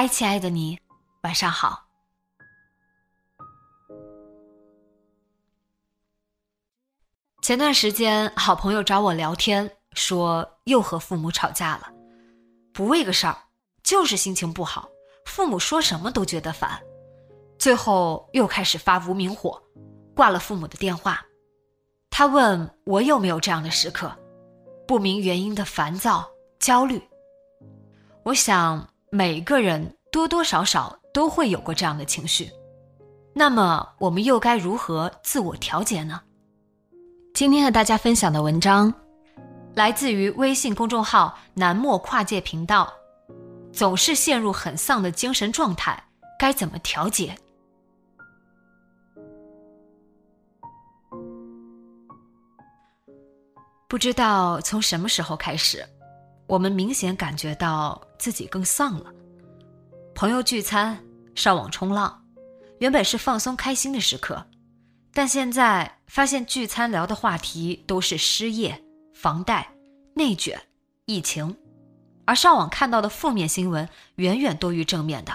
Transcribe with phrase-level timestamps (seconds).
[0.00, 0.78] 嗨，亲爱的你，
[1.22, 1.88] 晚上好。
[7.42, 11.92] 前段时间，好朋友找我聊天，说又和父母吵架了，
[12.72, 13.36] 不为个事儿，
[13.82, 14.88] 就是心情不好，
[15.24, 16.80] 父母说什么都觉得烦，
[17.58, 19.60] 最后又开始发无名火，
[20.14, 21.26] 挂了父母的电话。
[22.08, 24.16] 他问我有没有这样的时刻，
[24.86, 27.02] 不明原因的烦躁、焦虑。
[28.22, 28.88] 我想。
[29.10, 32.50] 每个人多多少少都会有过这样的情绪，
[33.32, 36.20] 那么我们又该如何自我调节呢？
[37.32, 38.92] 今天和大家分享的文章，
[39.74, 42.92] 来自于微信公众号“南漠跨界频道”。
[43.72, 46.02] 总是陷入很丧的精神状态，
[46.38, 47.34] 该怎么调节？
[53.88, 55.82] 不知道从什么时候开始。
[56.48, 59.12] 我们明显感觉到自己更丧了。
[60.14, 60.98] 朋友聚餐、
[61.34, 62.24] 上网冲浪，
[62.78, 64.46] 原本是放松开心的时刻，
[65.12, 68.82] 但现在发现聚餐聊的话题都是失业、
[69.14, 69.70] 房贷、
[70.14, 70.58] 内卷、
[71.04, 71.54] 疫情，
[72.24, 75.32] 而上网看到的负面新闻远远多于正面的，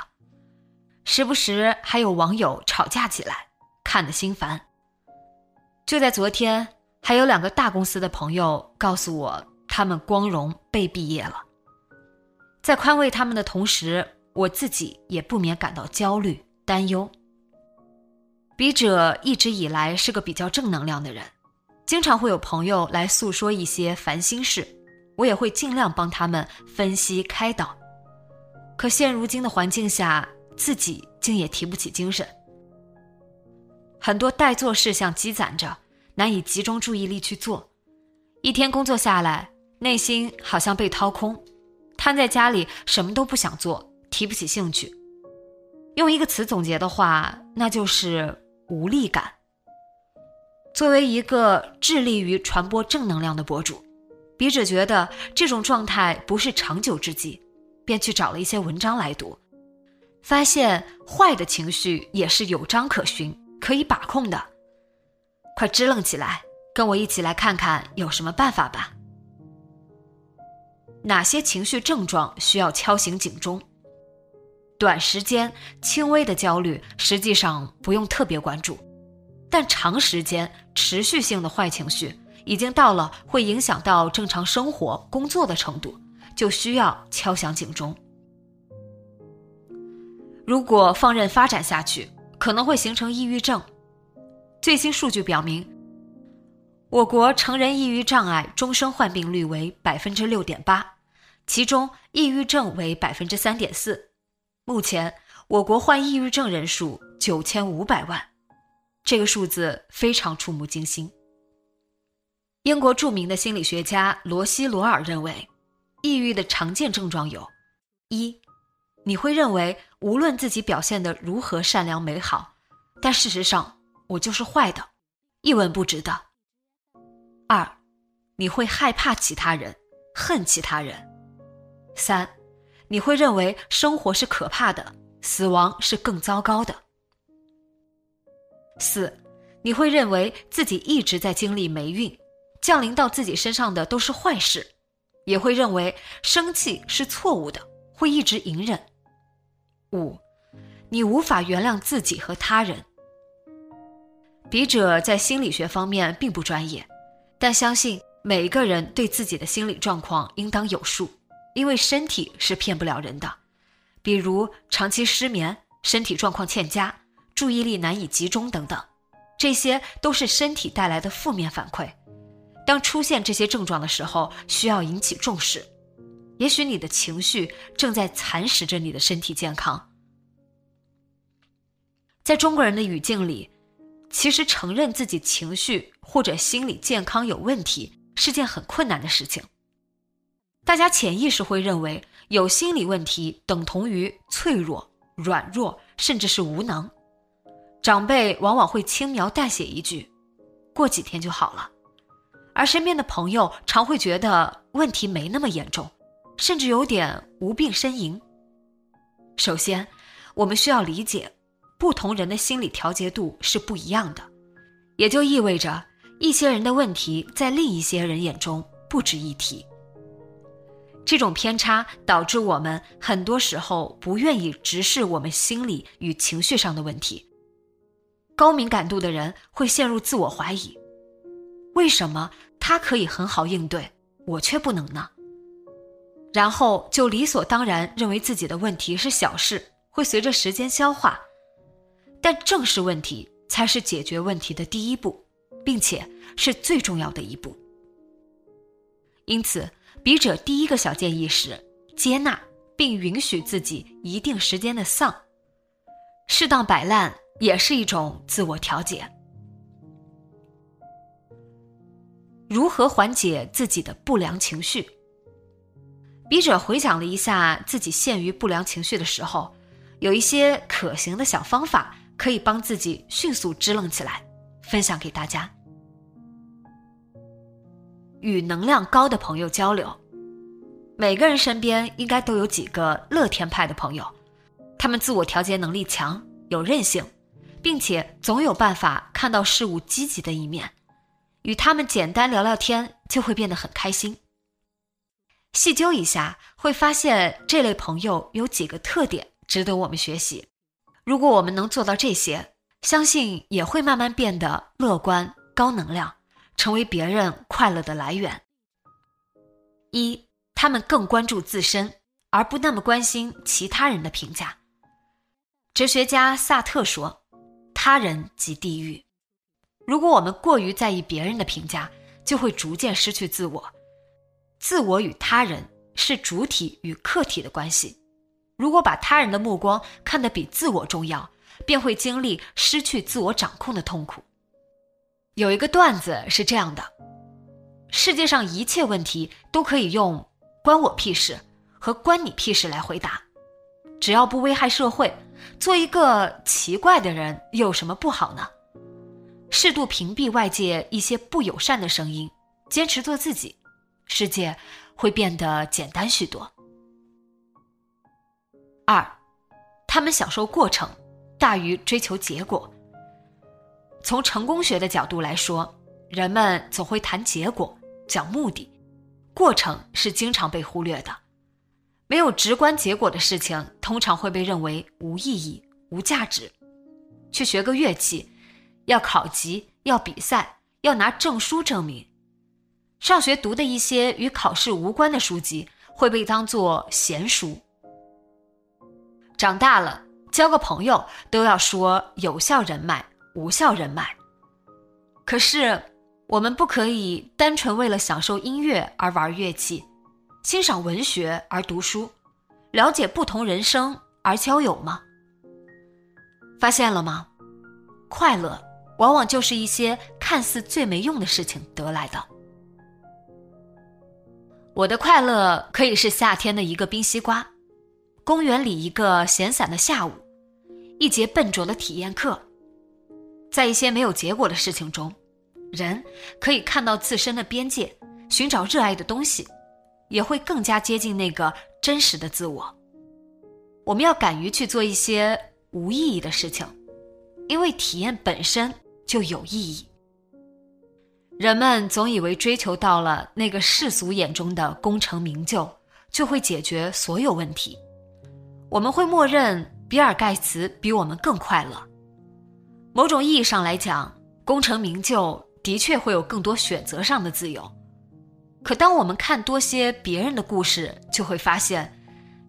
[1.06, 3.50] 时不时还有网友吵架起来，
[3.84, 4.60] 看得心烦。
[5.86, 6.68] 就在昨天，
[7.04, 9.53] 还有两个大公司的朋友告诉我。
[9.76, 11.42] 他们光荣被毕业了，
[12.62, 17.10] 在宽慰他们的同时，我自己也不免感到焦虑、担忧。
[18.56, 21.26] 笔者一直以来是个比较正能量的人，
[21.88, 24.64] 经常会有朋友来诉说一些烦心事，
[25.18, 27.76] 我也会尽量帮他们分析开导。
[28.78, 32.28] 可现如今的环境下，自己竟也提不起精神，
[34.00, 35.76] 很多待做事项积攒着，
[36.14, 37.68] 难以集中注意力去做，
[38.44, 39.50] 一天工作下来。
[39.84, 41.38] 内心好像被掏空，
[41.98, 44.90] 瘫在家里什么都不想做，提不起兴趣。
[45.96, 48.34] 用一个词总结的话，那就是
[48.70, 49.30] 无力感。
[50.74, 53.84] 作为一个致力于传播正能量的博主，
[54.38, 57.40] 笔者觉得这种状态不是长久之计，
[57.86, 59.38] 便去找了一些文章来读，
[60.24, 64.42] 发现坏的情绪也是有章可循，可以把控的。
[65.58, 66.42] 快支棱起来，
[66.74, 68.94] 跟我一起来看看有什么办法吧。
[71.04, 73.62] 哪些情绪症状需要敲醒警钟？
[74.80, 78.78] 短时间轻微的焦虑实际上不用特别关注，
[79.50, 85.98] 但长时间持续性的坏情绪已经到了会影响到正常生活、工作的程度，
[86.36, 87.96] 就需要敲响警钟。
[90.46, 93.62] 如果放任发展下去，可能会形成抑郁症。
[94.62, 95.66] 最新数据表明，
[96.90, 100.93] 我国成人抑郁障碍终生患病率为百分之六点八。
[101.46, 104.12] 其中，抑郁症为百分之三点四。
[104.66, 105.14] 目前，
[105.48, 108.30] 我国患抑郁症人数九千五百万，
[109.04, 111.12] 这个数字非常触目惊心。
[112.64, 115.50] 英国著名的心理学家罗西·罗尔认为，
[116.02, 117.46] 抑郁的常见症状有：
[118.08, 118.40] 一，
[119.04, 122.56] 你会认为无论自己表现得如何善良美好，
[123.02, 124.82] 但事实上我就是坏的，
[125.42, 126.14] 一文不值的；
[127.50, 127.70] 二，
[128.38, 129.76] 你会害怕其他人，
[130.16, 131.13] 恨其他人。
[131.96, 132.28] 三，
[132.88, 136.76] 你会认为生活是可怕的，死亡是更糟糕的。
[138.80, 139.12] 四，
[139.62, 142.16] 你会认为自己一直在经历霉运，
[142.62, 144.66] 降临到自己身上的都是坏事，
[145.26, 147.62] 也会认为生气是错误的，
[147.94, 148.80] 会一直隐忍。
[149.92, 150.18] 五，
[150.90, 152.84] 你无法原谅自己和他人。
[154.50, 156.86] 笔者在心理学方面并不专业，
[157.40, 161.10] 但相信每一个人对自己的心理状况应当有数。
[161.54, 163.34] 因为身体是骗不了人的，
[164.02, 167.02] 比如长期失眠、身体状况欠佳、
[167.36, 168.84] 注意力难以集中等等，
[169.38, 171.92] 这些都是身体带来的负面反馈。
[172.66, 175.66] 当出现这些症状的时候，需要引起重视。
[176.38, 179.92] 也许你的情绪正在蚕食着你的身体健康。
[182.24, 183.50] 在中国人的语境里，
[184.10, 189.44] 其实承认自己情绪或者心理健康有问题是件很困难的事情。
[190.66, 196.90] 大家潜意识会认为有心理问题等同于脆弱、软弱，甚至是无能。
[197.82, 200.10] 长辈往往会轻描淡写一句
[200.74, 201.70] ：“过几天就好了。”
[202.56, 205.90] 而身边的朋友常会觉得问题没那么严重，
[206.38, 208.20] 甚至有点无病呻吟。
[209.36, 209.86] 首先，
[210.34, 211.30] 我们需要理解，
[211.78, 214.24] 不同人的心理调节度是不一样的，
[214.96, 215.84] 也就意味着
[216.20, 219.66] 一些人的问题在另一些人眼中不值一提。
[221.06, 227.28] 这种偏差导致我们很多时候不愿意直视我们心理与情绪上的问题。
[228.36, 230.78] 高敏感度的人会陷入自我怀疑。
[231.76, 233.90] 为什么他可以很好应对，
[234.26, 235.10] 我却不能呢？
[236.34, 241.20] 然后就理所当然认为自己的问题是小事，会随着时间消化。
[242.22, 245.24] 但正视问题才是解决问题的第一步，
[245.64, 246.08] 并且
[246.38, 247.56] 是最重要的一步。
[249.26, 249.70] 因此，
[250.04, 251.58] 笔者第一个小建议是
[251.96, 252.38] 接纳
[252.76, 255.16] 并允许自己一定时间的丧，
[256.28, 259.10] 适当摆烂也是一种自我调节。
[262.50, 264.86] 如何缓解自己的不良情绪？
[266.30, 269.56] 笔者回想了一下自己陷于不良情绪的时候，
[270.00, 274.22] 有一些可行的小方法可以帮自己迅速支棱起来，
[274.64, 275.50] 分享给大家。
[278.24, 279.94] 与能量高的朋友交流，
[280.98, 284.06] 每个人身边应该都有几个乐天派的朋友，
[284.80, 287.06] 他们自我调节能力强，有韧性，
[287.62, 290.72] 并且总有办法看到事物积极的一面。
[291.42, 294.18] 与他们简单聊聊天，就会变得很开心。
[295.52, 300.48] 细究一下，会发现这类朋友有几个特点值得我们学习。
[301.04, 306.14] 如果我们能做到这些，相信也会慢慢变得乐观、高能量，
[306.56, 308.42] 成为别人快乐的来源。
[309.92, 311.94] 一，他们更关注自身，
[312.30, 314.58] 而不那么关心其他人的评价。
[315.74, 317.24] 哲学家萨特说
[317.74, 319.04] ：“他人即地狱。”
[319.86, 321.92] 如果我们过于在意别人的评价，
[322.24, 323.64] 就会逐渐失去自我。
[324.60, 328.00] 自我与他人是主体与客体的关系。
[328.56, 331.30] 如果把他人的目光看得比自我重要，
[331.66, 334.24] 便会经历失去自我掌控的痛苦。
[335.36, 336.84] 有一个段子是这样的：
[337.90, 340.24] 世界上一切问题都可以用
[340.64, 341.36] “关我屁事”
[341.80, 343.20] 和“关你屁事”来回答，
[344.00, 345.12] 只要不危害社会，
[345.60, 348.48] 做一个奇怪的人有什么不好呢？
[349.50, 352.30] 适度屏蔽外界一些不友善的声音，
[352.70, 353.56] 坚持做自己，
[354.06, 354.56] 世界
[354.96, 356.48] 会变得简单许多。
[358.86, 359.04] 二，
[359.88, 360.88] 他们享受过程
[361.40, 362.72] 大于追求结果。
[364.04, 365.74] 从成功学的角度来说，
[366.10, 367.76] 人们总会谈结果、
[368.08, 368.70] 讲目的，
[369.34, 371.16] 过程是经常被忽略的。
[372.08, 376.52] 没有直观结果的事情，通常会被认为无意义、无价值。
[377.32, 378.30] 去学个乐器。
[378.88, 382.06] 要考级，要比赛，要拿证书证明。
[383.00, 387.58] 上学读的一些与考试无关的书籍会被当作闲书。
[389.38, 394.16] 长大了，交个朋友都要说有效人脉、无效人脉。
[395.26, 395.82] 可是，
[396.28, 399.84] 我们不可以单纯为了享受音乐而玩乐器，
[400.44, 402.10] 欣赏文学而读书，
[402.72, 405.02] 了解不同人生而交友吗？
[406.60, 407.28] 发现了吗？
[408.10, 408.60] 快乐。
[409.00, 412.24] 往往就是一些看似最没用的事情得来的。
[414.76, 417.46] 我的快乐可以是夏天的一个冰西瓜，
[418.24, 420.12] 公园里一个闲散的下午，
[421.00, 422.40] 一节笨拙的体验课。
[423.54, 425.14] 在一些没有结果的事情中，
[425.72, 426.04] 人
[426.42, 427.96] 可以看到自身的边界，
[428.28, 429.48] 寻找热爱的东西，
[430.10, 432.66] 也会更加接近那个真实的自我。
[433.86, 435.40] 我们要敢于去做一些
[435.72, 436.68] 无意义的事情，
[437.48, 438.74] 因为体验本身。
[439.06, 439.86] 就有意义。
[441.38, 445.70] 人们总以为追求到了那个世俗眼中的功成名就，
[446.10, 447.78] 就会解决所有问题。
[448.70, 451.93] 我们会默认比尔盖茨比我们更快乐。
[452.94, 454.14] 某种意义上来讲，
[454.46, 457.70] 功成名就的确会有更多选择上的自由。
[458.62, 461.92] 可当我们看多些别人的故事，就会发现，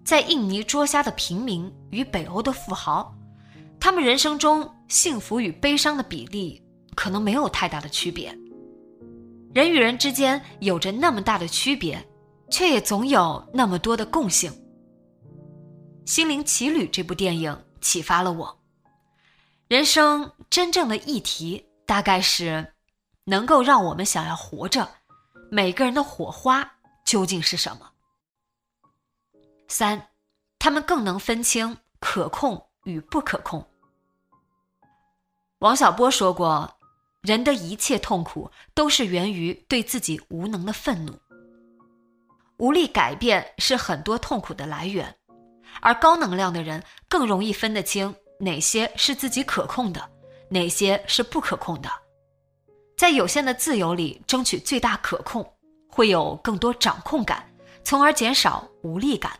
[0.04, 3.12] 在印尼捉虾的平民与北欧的富豪。
[3.80, 6.62] 他们人生中幸福与悲伤的比例
[6.94, 8.36] 可能没有太大的区别。
[9.54, 12.02] 人与人之间有着那么大的区别，
[12.50, 14.52] 却也总有那么多的共性。
[16.04, 18.58] 《心灵奇旅》这部电影启发了我，
[19.74, 22.74] 人生真正的议题大概是，
[23.24, 24.88] 能够让我们想要活着，
[25.50, 27.90] 每个人的火花究竟是什么？
[29.66, 30.10] 三，
[30.60, 33.66] 他们更能分清可控与不可控。
[35.58, 36.72] 王小波说过
[37.22, 41.18] ：“人的一切痛苦都是源于对自己无能的愤怒。
[42.58, 45.16] 无力改变是很多痛苦的来源，
[45.80, 50.10] 而高能量的人更容易分得清哪些是自己可控的，
[50.48, 51.90] 哪些是不可控的。
[52.96, 55.44] 在有限的自由里争取最大可控，
[55.88, 57.44] 会有更多掌控感，
[57.82, 59.32] 从而减少无力感。”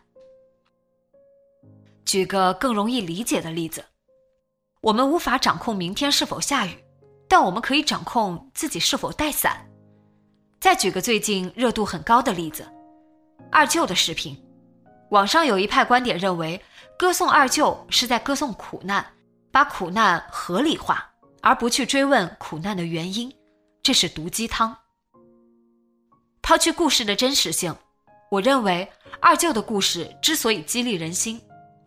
[2.05, 3.85] 举个更容易理解的例子。
[4.81, 6.77] 我们无法掌控明天是否下雨，
[7.27, 9.67] 但我们可以掌控自己是否带伞。
[10.61, 12.67] 再举个最近热度很高的例子，
[13.51, 14.39] 二舅的视频。
[15.11, 16.61] 网上有一派观点认为，
[16.99, 19.05] 歌颂二舅是在歌颂苦难，
[19.51, 21.11] 把苦难合理化，
[21.41, 23.33] 而不去追问苦难的原因，
[23.83, 24.77] 这是毒鸡汤。
[26.43, 27.75] 抛去故事的真实性，
[28.31, 28.89] 我认为
[29.21, 31.41] 二舅的故事之所以激励人心，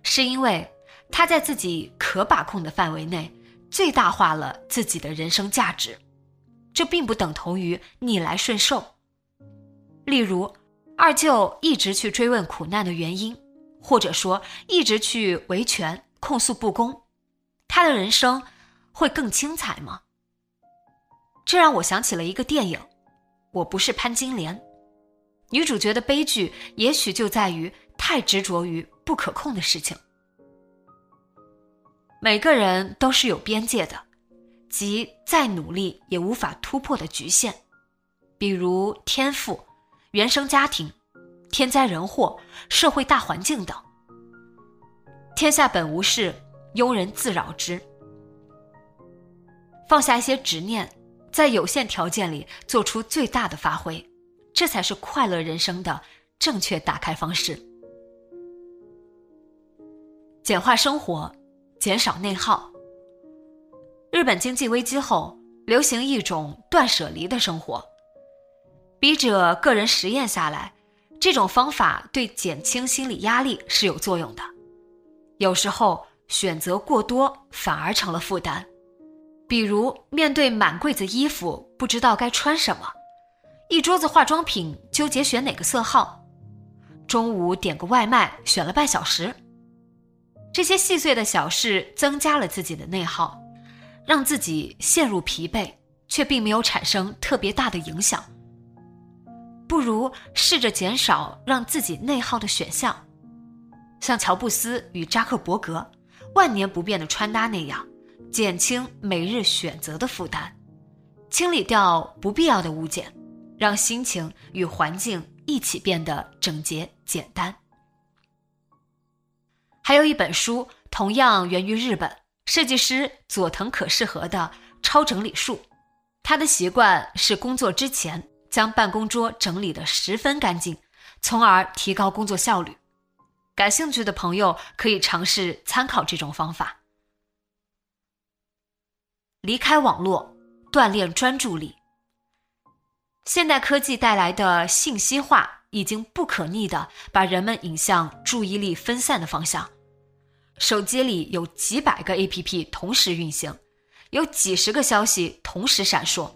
[0.03, 0.67] 是因为。
[1.09, 3.31] 他在自己可把控的范围内，
[3.71, 5.97] 最大化了自己的人生价值，
[6.73, 8.83] 这并不等同于逆来顺受。
[10.03, 10.53] 例如，
[10.97, 13.33] 二舅一直去追问苦难的原因，
[13.87, 17.03] 或者说一直去维权控诉不公，
[17.69, 18.43] 他的人生
[18.91, 20.01] 会更精彩吗？
[21.45, 22.77] 这让我想起了一个电影
[23.53, 24.53] 《我不是潘金莲》，
[25.51, 29.95] 女主角的悲剧也许就在于太执着于不可控的事情。
[32.21, 33.97] 每个人都是有边界的，
[34.69, 37.53] 即再努力也无法突破的局限，
[38.37, 39.63] 比如天赋、
[40.11, 40.91] 原生家庭、
[41.51, 42.37] 天灾人祸、
[42.69, 43.75] 社会大环境等。
[45.35, 46.33] 天下本无事，
[46.75, 47.81] 庸人自扰之。
[49.87, 50.89] 放下一些执念，
[51.31, 54.03] 在有限条件里做出最大的发挥，
[54.53, 56.01] 这才是快乐人生的
[56.39, 57.57] 正确打开方式。
[60.43, 61.31] 简化生活。
[61.79, 62.71] 减少内耗。
[64.11, 65.37] 日本经济危机后，
[65.67, 67.85] 流行一种断舍离的生活。
[68.99, 70.73] 笔者个人实验下来，
[71.19, 74.43] 这种方法对减轻心理压力是有作用的。
[75.37, 78.63] 有时候选择过多反而成了负担，
[79.47, 82.87] 比如面对满柜子衣服不知道该穿什么，
[83.69, 86.23] 一桌子化妆品纠结选哪个色号，
[87.07, 89.33] 中午点个外卖选了半小时。
[90.53, 93.39] 这些细碎的小事增加了自己的内耗，
[94.05, 95.71] 让自己陷入疲惫，
[96.07, 98.23] 却并没有产生特别大的影响。
[99.67, 102.95] 不如试着减少让自己内耗的选项，
[103.99, 105.85] 像乔布斯与扎克伯格
[106.35, 107.85] 万年不变的穿搭那样，
[108.31, 110.51] 减轻每日选择的负担，
[111.29, 113.13] 清理掉不必要的物件，
[113.57, 117.53] 让心情与环境一起变得整洁简单。
[119.83, 122.11] 还有一本书，同样源于日本
[122.45, 125.55] 设计师佐藤可士和的《超整理术》。
[126.23, 128.21] 他的习惯是工作之前
[128.57, 130.75] 将办公桌整理得十分干净，
[131.21, 132.75] 从而提高工作效率。
[133.53, 136.79] 感兴趣的朋友可以尝试参考这种方法。
[139.41, 140.35] 离开网络，
[140.71, 141.75] 锻炼专注力。
[143.25, 149.69] 现代科技带来的信息化已经不可逆的把人们引向注意力分散的方向。
[150.57, 153.55] 手机里有几百个 APP 同时运行，
[154.09, 156.33] 有几十个消息同时闪烁，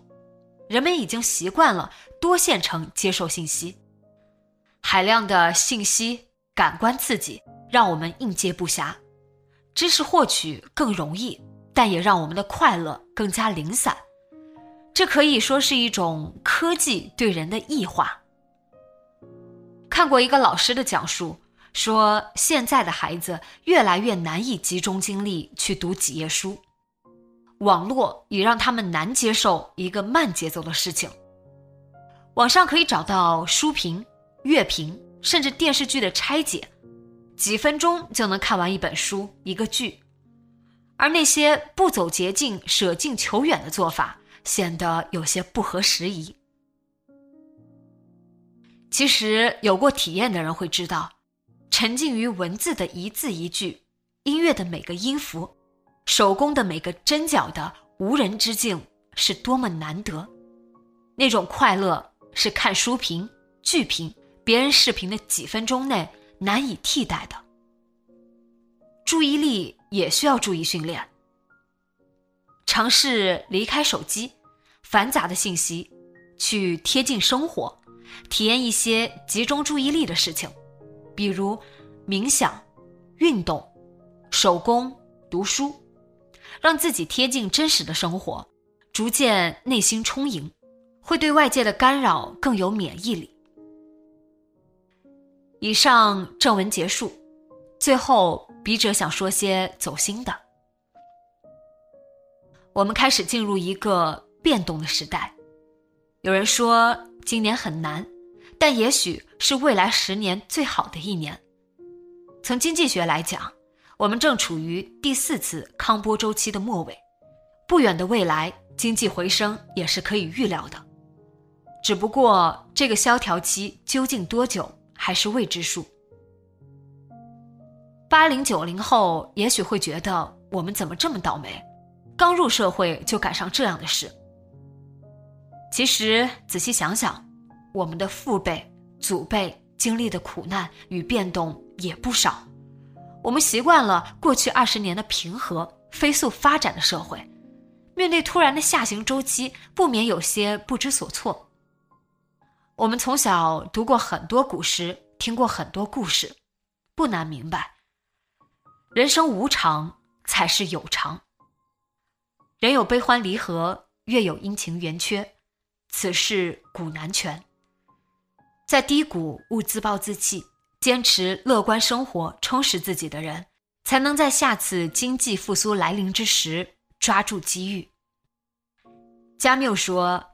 [0.70, 3.76] 人们已经习惯了多线程接受信息，
[4.82, 8.94] 海量的信息感官刺激让我们应接不暇，
[9.76, 11.42] 知识获取更容易，
[11.74, 13.98] 但也让我们的快乐更加零散。
[14.94, 18.22] 这可以说是一种科技对人的异化。
[19.90, 21.36] 看过一个老师的讲述。
[21.74, 26.60] 说现在的孩子越来越难以集中精力去读几页书，
[27.60, 31.10] 网络也让他们难接受一个慢节奏的事情。
[32.36, 34.06] 网上可以找到书评、
[34.44, 36.68] 乐评，甚至电视剧的拆解，
[37.36, 40.00] 几分钟就能看完一本书、一个剧。
[40.98, 46.36] 而那些不走捷径、舍近求远的做法，显得有些不合时宜。
[48.90, 51.12] 其实有过体验的人会知道。
[51.74, 53.82] 沉浸于文字的一字一句，
[54.24, 55.50] 音乐的每个音符，
[56.06, 58.80] 手工的每个针脚的无人之境，
[59.16, 60.28] 是多么难得，
[61.16, 63.30] 那种快乐是看书评、
[63.62, 66.08] 剧评、别人视频的几分钟内
[66.38, 67.36] 难以替代的。
[69.06, 71.06] 注意力也需要注意训练，
[72.66, 74.32] 尝试离开手机、
[74.84, 75.92] 繁杂的信息，
[76.38, 77.78] 去贴近生活，
[78.30, 80.50] 体验一些集中注意力的事情，
[81.16, 81.60] 比如
[82.08, 82.62] 冥想、
[83.18, 83.62] 运动、
[84.32, 84.96] 手工、
[85.30, 85.76] 读书。
[86.60, 88.48] 让自己贴近真实的生活，
[88.94, 90.52] 逐渐内心充盈，
[91.02, 93.30] 会对外界的干扰更有免疫力。
[95.60, 97.12] 以上正文结束，
[97.80, 100.34] 最后笔者想说些走心的。
[102.74, 105.34] 我们开始进入一个变动的时代，
[106.22, 108.06] 有人说今年很难，
[108.58, 111.38] 但也许是未来十年最好的一年。
[112.44, 113.52] 从经济学来讲。
[113.98, 116.98] 我们正处于第四次康波周期的末尾，
[117.68, 120.84] 不远的未来经济回升也是可以预料的，
[121.84, 125.86] 只不过这个萧条期究竟多久还是未知数。
[128.10, 131.50] 八零九零后也许会觉得我们怎么这么倒霉，
[132.18, 134.12] 刚入社会就赶上这样的事。
[135.72, 137.24] 其实仔细想想，
[137.74, 138.62] 我们的父辈、
[139.00, 142.44] 祖辈经历的苦难与变动也不少。
[143.24, 147.18] 我们习惯了过去二十年的平和、飞速发展的社会，
[147.96, 151.48] 面对突然的下行周期，不免有些不知所措。
[152.82, 156.36] 我们从小读过很多古诗，听过很多故事，
[156.96, 157.76] 不难明白，
[158.90, 161.22] 人生无常才是有常。
[162.58, 165.36] 人有悲欢离合，月有阴晴圆缺，
[165.90, 167.44] 此事古难全。
[168.68, 170.44] 在低谷勿自暴自弃。
[170.80, 173.46] 坚持乐观生活，充实自己的人，
[173.84, 176.68] 才能在下次经济复苏来临之时
[176.98, 177.88] 抓住机遇。
[179.38, 180.26] 加缪说：“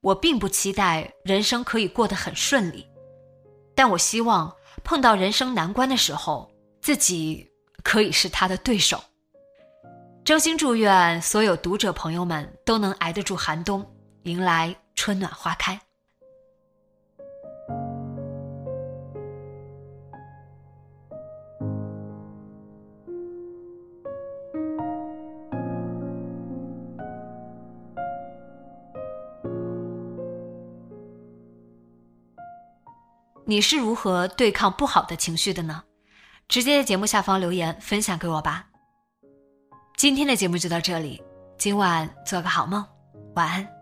[0.00, 2.86] 我并不期待人生可以过得很顺利，
[3.74, 7.50] 但我希望碰到人生难关的时候，自己
[7.82, 9.02] 可以是他的对手。”
[10.24, 13.84] 真心祝愿所有读者朋友们都能挨得住寒冬，
[14.24, 15.80] 迎来春暖花开。
[33.48, 35.82] 你是如何对抗不好的情绪的呢？
[36.48, 38.66] 直接在节目下方留言分享给我吧。
[39.96, 41.22] 今天的节目就到这里，
[41.56, 42.84] 今晚做个好梦，
[43.36, 43.77] 晚安。